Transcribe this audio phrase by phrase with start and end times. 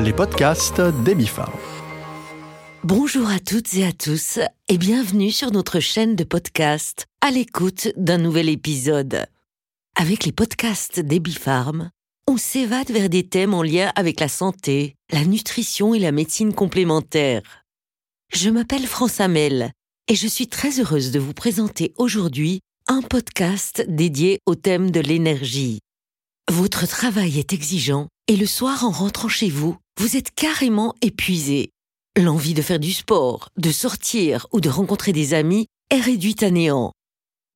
[0.00, 1.52] les podcasts d'Emifar.
[2.82, 7.88] Bonjour à toutes et à tous et bienvenue sur notre chaîne de podcast à l'écoute
[7.96, 9.26] d'un nouvel épisode.
[9.94, 11.90] Avec les podcasts d'Ebifarm,
[12.26, 16.54] on s'évade vers des thèmes en lien avec la santé, la nutrition et la médecine
[16.54, 17.42] complémentaire.
[18.32, 19.70] Je m'appelle France Hamel
[20.08, 25.00] et je suis très heureuse de vous présenter aujourd'hui un podcast dédié au thème de
[25.00, 25.80] l'énergie.
[26.52, 31.70] Votre travail est exigeant et le soir en rentrant chez vous, vous êtes carrément épuisé.
[32.16, 36.50] L'envie de faire du sport, de sortir ou de rencontrer des amis est réduite à
[36.50, 36.92] néant.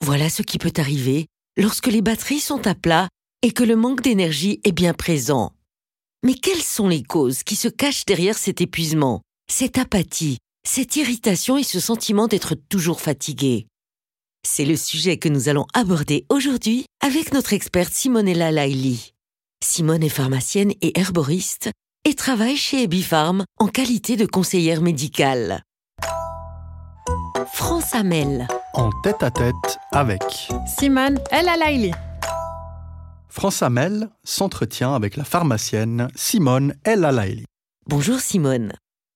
[0.02, 1.26] Voilà ce qui peut arriver
[1.58, 3.08] lorsque les batteries sont à plat
[3.42, 5.52] et que le manque d'énergie est bien présent.
[6.24, 11.58] Mais quelles sont les causes qui se cachent derrière cet épuisement, cette apathie, cette irritation
[11.58, 13.66] et ce sentiment d'être toujours fatigué?
[14.42, 19.12] C'est le sujet que nous allons aborder aujourd'hui avec notre experte Simonella Laili.
[19.62, 21.70] Simone est pharmacienne et herboriste
[22.04, 25.62] et travaille chez Ebifarm en qualité de conseillère médicale.
[27.52, 28.46] France Amel.
[28.74, 30.22] En tête à tête avec
[30.78, 31.92] Simone El Laili.
[33.28, 37.44] France Hamel s'entretient avec la pharmacienne Simone El Alaili.
[37.86, 38.72] Bonjour Simone.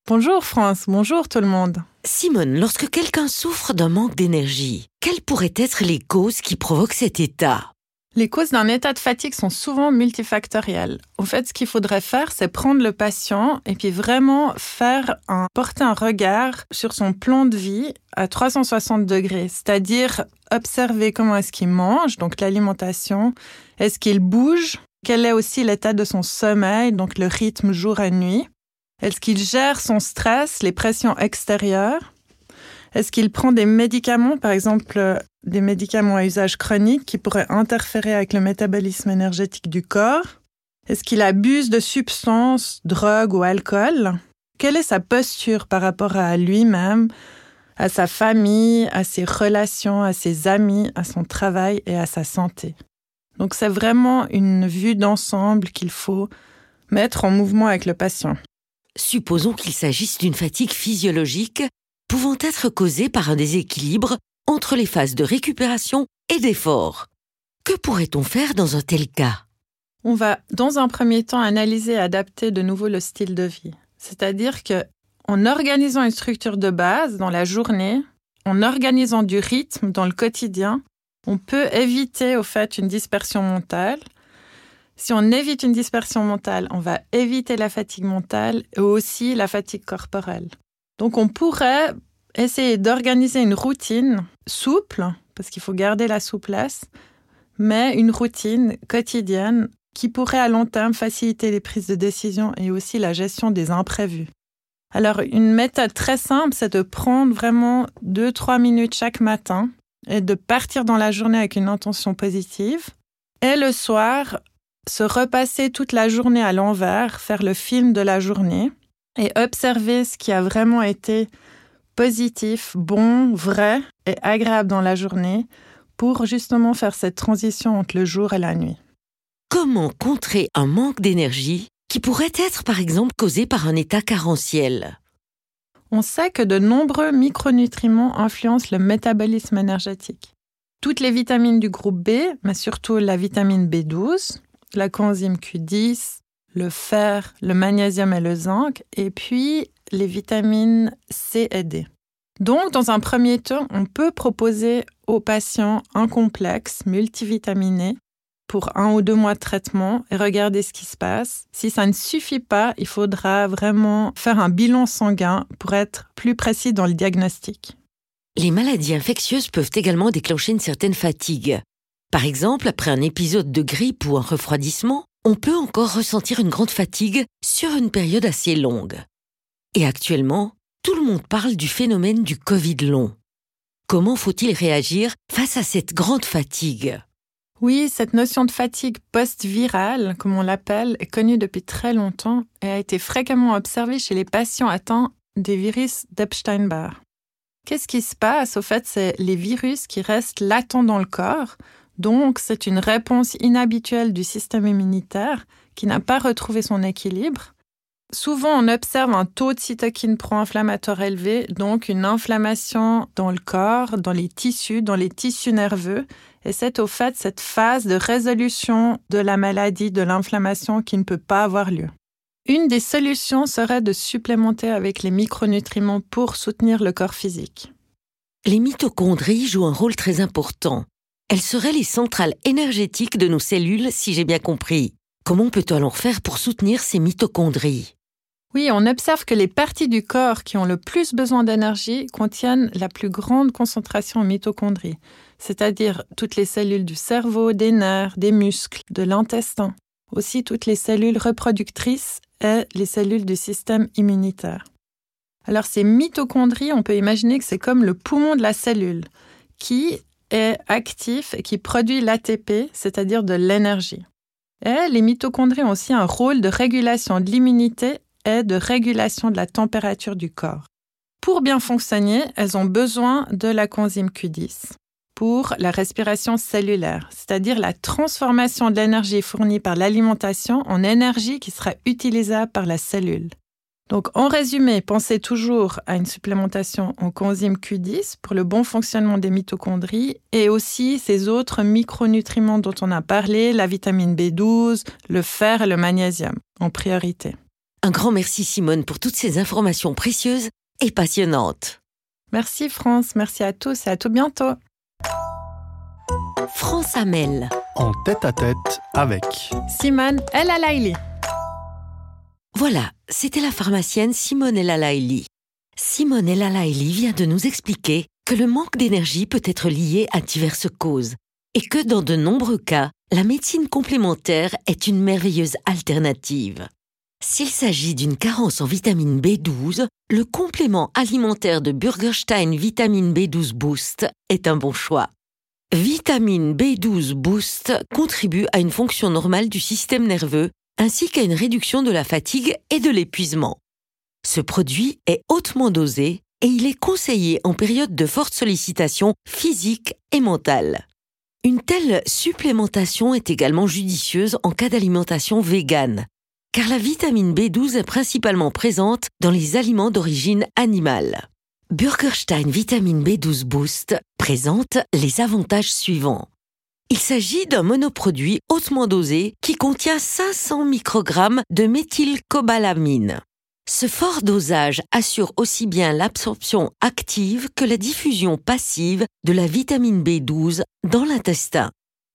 [0.07, 1.83] Bonjour France, bonjour tout le monde.
[2.05, 7.21] Simone, lorsque quelqu'un souffre d'un manque d'énergie, quelles pourraient être les causes qui provoquent cet
[7.21, 7.71] état?
[8.17, 11.01] Les causes d'un état de fatigue sont souvent multifactorielles.
[11.17, 15.47] En fait, ce qu'il faudrait faire, c'est prendre le patient et puis vraiment faire un,
[15.55, 21.53] porter un regard sur son plan de vie à 360 degrés, c'est-à-dire observer comment est-ce
[21.53, 23.33] qu'il mange, donc l'alimentation,
[23.79, 28.11] est-ce qu'il bouge, quel est aussi l'état de son sommeil, donc le rythme jour et
[28.11, 28.49] nuit.
[29.03, 32.13] Est-ce qu'il gère son stress, les pressions extérieures?
[32.95, 37.47] Est-ce qu'il prend des médicaments, par exemple euh, des médicaments à usage chronique qui pourraient
[37.49, 40.41] interférer avec le métabolisme énergétique du corps?
[40.89, 44.21] Est-ce qu'il abuse de substances, drogues ou alcool?
[44.59, 47.09] Quelle est sa posture par rapport à lui-même,
[47.77, 52.23] à sa famille, à ses relations, à ses amis, à son travail et à sa
[52.23, 52.77] santé?
[53.39, 56.29] Donc c'est vraiment une vue d'ensemble qu'il faut
[56.91, 58.37] mettre en mouvement avec le patient.
[58.99, 61.63] Supposons qu'il s'agisse d'une fatigue physiologique
[62.09, 67.07] pouvant être causée par un déséquilibre entre les phases de récupération et d'effort.
[67.65, 69.45] Que pourrait-on faire dans un tel cas?
[70.05, 73.73] On va, dans un premier temps, analyser et adapter de nouveau le style de vie.
[73.99, 74.85] C'est-à-dire que,
[75.29, 78.03] en organisant une structure de base dans la journée,
[78.45, 80.83] en organisant du rythme dans le quotidien,
[81.27, 84.01] on peut éviter au fait une dispersion mentale
[84.97, 89.49] si on évite une dispersion mentale, on va éviter la fatigue mentale et aussi la
[89.49, 90.49] fatigue corporelle.
[90.99, 91.95] Donc on pourrait
[92.35, 95.05] essayer d'organiser une routine souple,
[95.35, 96.83] parce qu'il faut garder la souplesse,
[97.59, 102.71] mais une routine quotidienne qui pourrait à long terme faciliter les prises de décision et
[102.71, 104.29] aussi la gestion des imprévus.
[104.95, 109.71] Alors une méthode très simple, c'est de prendre vraiment 2-3 minutes chaque matin
[110.07, 112.91] et de partir dans la journée avec une intention positive.
[113.41, 114.41] Et le soir,
[114.89, 118.73] se repasser toute la journée à l'envers, faire le film de la journée
[119.19, 121.29] et observer ce qui a vraiment été
[121.97, 125.47] positif, bon, vrai et agréable dans la journée
[125.97, 128.77] pour justement faire cette transition entre le jour et la nuit.
[129.49, 134.99] Comment contrer un manque d'énergie qui pourrait être par exemple causé par un état carentiel?
[135.91, 140.33] On sait que de nombreux micronutriments influencent le métabolisme énergétique.
[140.81, 142.11] Toutes les vitamines du groupe B,
[142.43, 144.41] mais surtout la vitamine B12,
[144.75, 146.19] la coenzyme Q10,
[146.55, 151.87] le fer, le magnésium et le zinc, et puis les vitamines C et D.
[152.41, 157.97] Donc, dans un premier temps, on peut proposer aux patients un complexe multivitaminé
[158.49, 161.45] pour un ou deux mois de traitement et regarder ce qui se passe.
[161.53, 166.35] Si ça ne suffit pas, il faudra vraiment faire un bilan sanguin pour être plus
[166.35, 167.77] précis dans le diagnostic.
[168.37, 171.61] Les maladies infectieuses peuvent également déclencher une certaine fatigue.
[172.13, 176.51] Par exemple, après un épisode de grippe ou un refroidissement, on peut encore ressentir une
[176.51, 179.03] grande fatigue sur une période assez longue.
[179.75, 180.53] Et actuellement,
[180.83, 183.17] tout le monde parle du phénomène du Covid long.
[183.87, 187.01] Comment faut-il réagir face à cette grande fatigue?
[187.63, 192.69] Oui, cette notion de fatigue post-virale, comme on l'appelle, est connue depuis très longtemps et
[192.69, 197.01] a été fréquemment observée chez les patients atteints des virus d'Epstein-Barr.
[197.65, 198.59] Qu'est-ce qui se passe?
[198.59, 201.57] Au fait, c'est les virus qui restent latents dans le corps,
[201.99, 207.55] donc, c'est une réponse inhabituelle du système immunitaire qui n'a pas retrouvé son équilibre.
[208.15, 213.97] Souvent, on observe un taux de cytokine pro-inflammatoire élevé, donc une inflammation dans le corps,
[213.97, 216.07] dans les tissus, dans les tissus nerveux.
[216.45, 221.05] Et c'est au fait cette phase de résolution de la maladie, de l'inflammation qui ne
[221.05, 221.89] peut pas avoir lieu.
[222.47, 227.73] Une des solutions serait de supplémenter avec les micronutriments pour soutenir le corps physique.
[228.45, 230.85] Les mitochondries jouent un rôle très important.
[231.33, 234.93] Elles seraient les centrales énergétiques de nos cellules, si j'ai bien compris.
[235.25, 237.97] Comment peut-on alors faire pour soutenir ces mitochondries?
[238.55, 242.71] Oui, on observe que les parties du corps qui ont le plus besoin d'énergie contiennent
[242.75, 244.99] la plus grande concentration en mitochondries,
[245.39, 249.75] c'est-à-dire toutes les cellules du cerveau, des nerfs, des muscles, de l'intestin,
[250.11, 254.65] aussi toutes les cellules reproductrices et les cellules du système immunitaire.
[255.47, 259.05] Alors ces mitochondries, on peut imaginer que c'est comme le poumon de la cellule
[259.57, 259.99] qui
[260.33, 264.05] est actif et qui produit l'ATP, c'est-à-dire de l'énergie.
[264.65, 269.37] Et les mitochondries ont aussi un rôle de régulation de l'immunité et de régulation de
[269.37, 270.67] la température du corps.
[271.21, 274.73] Pour bien fonctionner, elles ont besoin de la coenzyme Q10
[275.15, 281.51] pour la respiration cellulaire, c'est-à-dire la transformation de l'énergie fournie par l'alimentation en énergie qui
[281.51, 283.31] sera utilisable par la cellule.
[283.93, 289.19] Donc, en résumé, pensez toujours à une supplémentation en coenzyme Q10 pour le bon fonctionnement
[289.19, 295.21] des mitochondries et aussi ces autres micronutriments dont on a parlé, la vitamine B12, le
[295.21, 297.37] fer et le magnésium en priorité.
[297.83, 300.49] Un grand merci Simone pour toutes ces informations précieuses
[300.81, 301.83] et passionnantes.
[302.33, 304.53] Merci France, merci à tous et à tout bientôt.
[306.55, 307.51] France Amel.
[307.77, 309.23] En tête à tête avec
[309.69, 310.95] Simone El Alaili.
[312.63, 315.27] Voilà, c'était la pharmacienne Simone El Alaili.
[315.77, 320.21] Simone El Alaili vient de nous expliquer que le manque d'énergie peut être lié à
[320.21, 321.17] diverses causes
[321.55, 326.69] et que dans de nombreux cas, la médecine complémentaire est une merveilleuse alternative.
[327.21, 334.07] S'il s'agit d'une carence en vitamine B12, le complément alimentaire de Burgerstein Vitamine B12 Boost
[334.29, 335.09] est un bon choix.
[335.75, 340.53] Vitamine B12 Boost contribue à une fonction normale du système nerveux
[340.83, 343.59] ainsi qu'à une réduction de la fatigue et de l'épuisement.
[344.27, 349.95] Ce produit est hautement dosé et il est conseillé en période de forte sollicitation physique
[350.11, 350.89] et mentale.
[351.45, 356.07] Une telle supplémentation est également judicieuse en cas d'alimentation végane,
[356.51, 361.29] car la vitamine B12 est principalement présente dans les aliments d'origine animale.
[361.71, 366.29] Burgerstein Vitamine B12 Boost présente les avantages suivants.
[366.93, 373.23] Il s'agit d'un monoproduit hautement dosé qui contient 500 microgrammes de méthylcobalamine.
[373.67, 380.03] Ce fort dosage assure aussi bien l'absorption active que la diffusion passive de la vitamine
[380.03, 381.71] B12 dans l'intestin.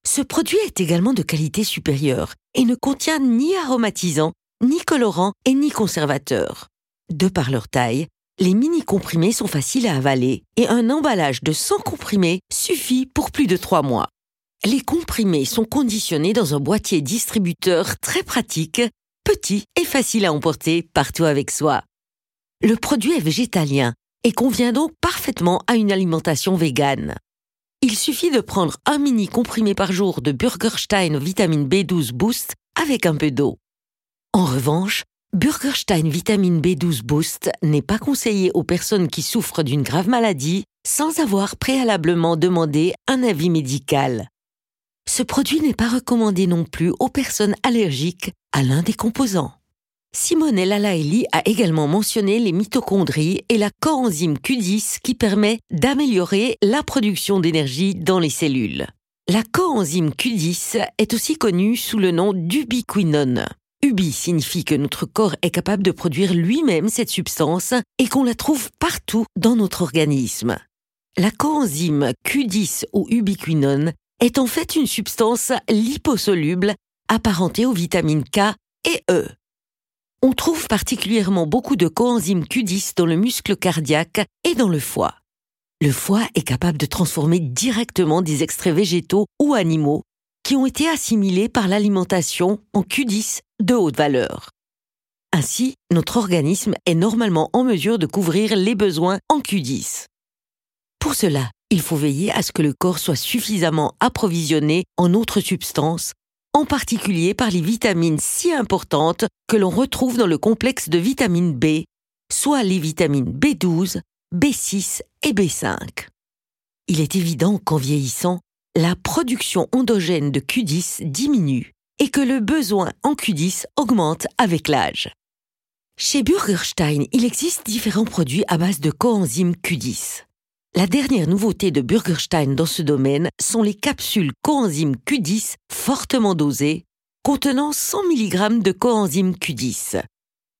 [0.07, 4.33] Ce produit est également de qualité supérieure et ne contient ni aromatisant,
[4.63, 6.68] ni colorant et ni conservateur.
[7.12, 8.06] De par leur taille,
[8.39, 13.47] les mini-comprimés sont faciles à avaler et un emballage de 100 comprimés suffit pour plus
[13.47, 14.09] de 3 mois.
[14.65, 18.81] Les comprimés sont conditionnés dans un boîtier distributeur très pratique,
[19.24, 21.83] petit et facile à emporter partout avec soi.
[22.62, 23.94] Le produit est végétalien
[24.24, 27.15] et convient donc parfaitement à une alimentation végane.
[27.81, 33.06] Il suffit de prendre un mini comprimé par jour de Burgerstein vitamine B12 Boost avec
[33.06, 33.59] un peu d'eau.
[34.33, 40.09] En revanche, Burgerstein vitamine B12 Boost n'est pas conseillé aux personnes qui souffrent d'une grave
[40.09, 44.30] maladie sans avoir préalablement demandé un avis médical.
[45.07, 49.54] Ce produit n'est pas recommandé non plus aux personnes allergiques à l'un des composants.
[50.13, 56.83] Simone Lalaeli a également mentionné les mitochondries et la coenzyme Q10 qui permet d'améliorer la
[56.83, 58.87] production d'énergie dans les cellules.
[59.30, 63.45] La coenzyme Q10 est aussi connue sous le nom d'ubiquinone.
[63.83, 68.35] Ubi signifie que notre corps est capable de produire lui-même cette substance et qu'on la
[68.35, 70.57] trouve partout dans notre organisme.
[71.18, 76.76] La coenzyme Q10 ou ubiquinone est en fait une substance liposoluble
[77.07, 78.56] apparentée aux vitamines K
[78.86, 79.28] et E.
[80.21, 85.16] On trouve particulièrement beaucoup de coenzyme Q10 dans le muscle cardiaque et dans le foie.
[85.80, 90.04] Le foie est capable de transformer directement des extraits végétaux ou animaux
[90.44, 94.50] qui ont été assimilés par l'alimentation en Q10 de haute valeur.
[95.33, 100.06] Ainsi, notre organisme est normalement en mesure de couvrir les besoins en Q10.
[101.00, 105.42] Pour cela, il faut veiller à ce que le corps soit suffisamment approvisionné en autres
[105.42, 106.14] substances,
[106.54, 111.54] en particulier par les vitamines si importantes que l'on retrouve dans le complexe de vitamine
[111.54, 111.83] B,
[112.31, 114.00] soit les vitamines B12,
[114.33, 115.78] B6 et B5.
[116.88, 118.40] Il est évident qu'en vieillissant,
[118.76, 125.12] la production endogène de Q10 diminue et que le besoin en Q10 augmente avec l'âge.
[126.00, 130.27] Chez Burgerstein, il existe différents produits à base de coenzyme Q10.
[130.76, 136.83] La dernière nouveauté de Burgerstein dans ce domaine sont les capsules coenzyme Q10 fortement dosées,
[137.24, 140.04] contenant 100 mg de coenzyme Q10.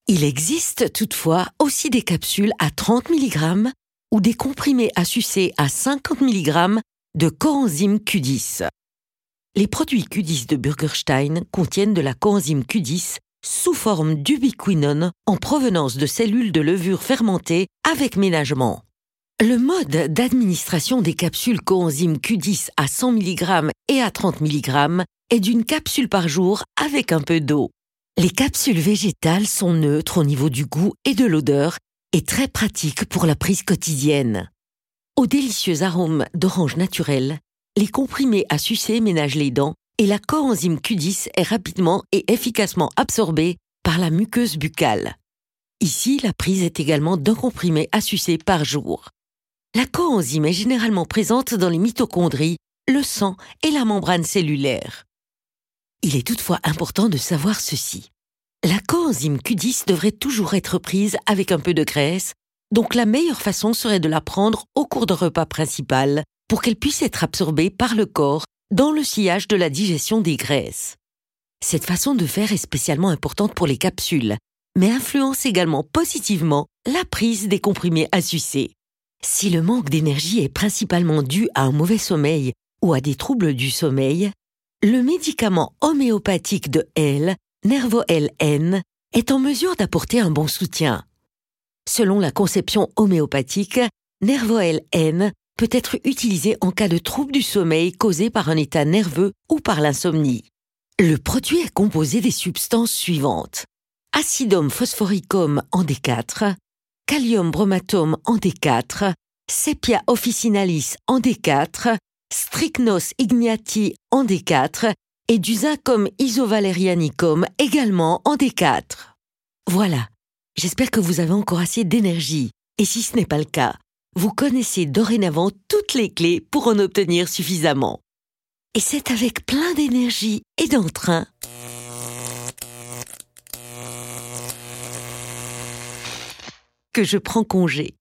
[0.08, 3.70] Il existe toutefois aussi des capsules à 30 mg
[4.12, 6.80] ou des comprimés à sucer à 50 mg
[7.16, 8.68] de coenzyme Q10.
[9.56, 15.98] Les produits Q10 de Burgerstein contiennent de la coenzyme Q10 sous forme d'ubiquinone en provenance
[15.98, 18.87] de cellules de levure fermentées avec ménagement.
[19.40, 25.40] Le mode d'administration des capsules coenzyme Q10 à 100 mg et à 30 mg est
[25.40, 27.70] d'une capsule par jour avec un peu d'eau.
[28.18, 31.78] Les capsules végétales sont neutres au niveau du goût et de l'odeur
[32.14, 34.50] et très pratiques pour la prise quotidienne.
[35.16, 37.38] Au délicieux arôme d'orange naturel,
[37.78, 42.90] les comprimés à sucer ménagent les dents et la coenzyme Q10 est rapidement et efficacement
[42.96, 45.16] absorbée par la muqueuse buccale.
[45.80, 49.12] Ici, la prise est également d'un comprimé à sucer par jour.
[49.78, 52.58] La coenzyme est généralement présente dans les mitochondries,
[52.92, 55.04] le sang et la membrane cellulaire.
[56.02, 58.10] Il est toutefois important de savoir ceci.
[58.64, 62.34] La coenzyme Q10 devrait toujours être prise avec un peu de graisse,
[62.74, 66.76] donc la meilleure façon serait de la prendre au cours d'un repas principal pour qu'elle
[66.76, 70.96] puisse être absorbée par le corps dans le sillage de la digestion des graisses.
[71.64, 74.38] Cette façon de faire est spécialement importante pour les capsules,
[74.76, 78.72] mais influence également positivement la prise des comprimés à sucer.
[79.24, 83.54] Si le manque d'énergie est principalement dû à un mauvais sommeil ou à des troubles
[83.54, 84.32] du sommeil,
[84.84, 88.82] le médicament homéopathique de L, NervoLN,
[89.14, 91.04] est en mesure d'apporter un bon soutien.
[91.90, 93.80] Selon la conception homéopathique,
[94.22, 99.34] NervoLN peut être utilisé en cas de trouble du sommeil causé par un état nerveux
[99.50, 100.44] ou par l'insomnie.
[101.00, 103.66] Le produit est composé des substances suivantes.
[104.14, 106.56] Acidum phosphoricum en D4,
[107.08, 109.14] Callium bromatum en D4,
[109.50, 111.96] Sepia officinalis en D4,
[112.34, 114.92] Strychnos ignati en D4
[115.30, 119.14] et du Zacum isovalerianicum également en D4.
[119.72, 120.10] Voilà,
[120.58, 123.78] j'espère que vous avez encore assez d'énergie, et si ce n'est pas le cas,
[124.18, 128.02] vous connaissez dorénavant toutes les clés pour en obtenir suffisamment.
[128.74, 131.26] Et c'est avec plein d'énergie et d'entrain
[136.98, 137.94] que je prends congé.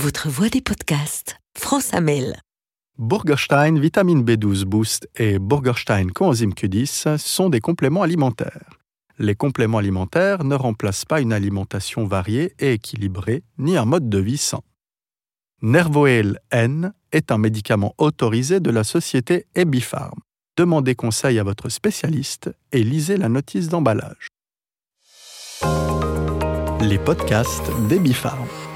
[0.00, 2.40] Votre voix des podcasts, France Amel.
[2.96, 8.70] Burgerstein Vitamine B12 Boost et Burgerstein Coenzyme Q10 sont des compléments alimentaires.
[9.18, 14.18] Les compléments alimentaires ne remplacent pas une alimentation variée et équilibrée, ni un mode de
[14.18, 14.62] vie sain.
[15.60, 20.20] Nervoel N est un médicament autorisé de la société Ebipharm.
[20.56, 24.28] Demandez conseil à votre spécialiste et lisez la notice d'emballage
[26.88, 28.67] les podcasts d'Ebipharm.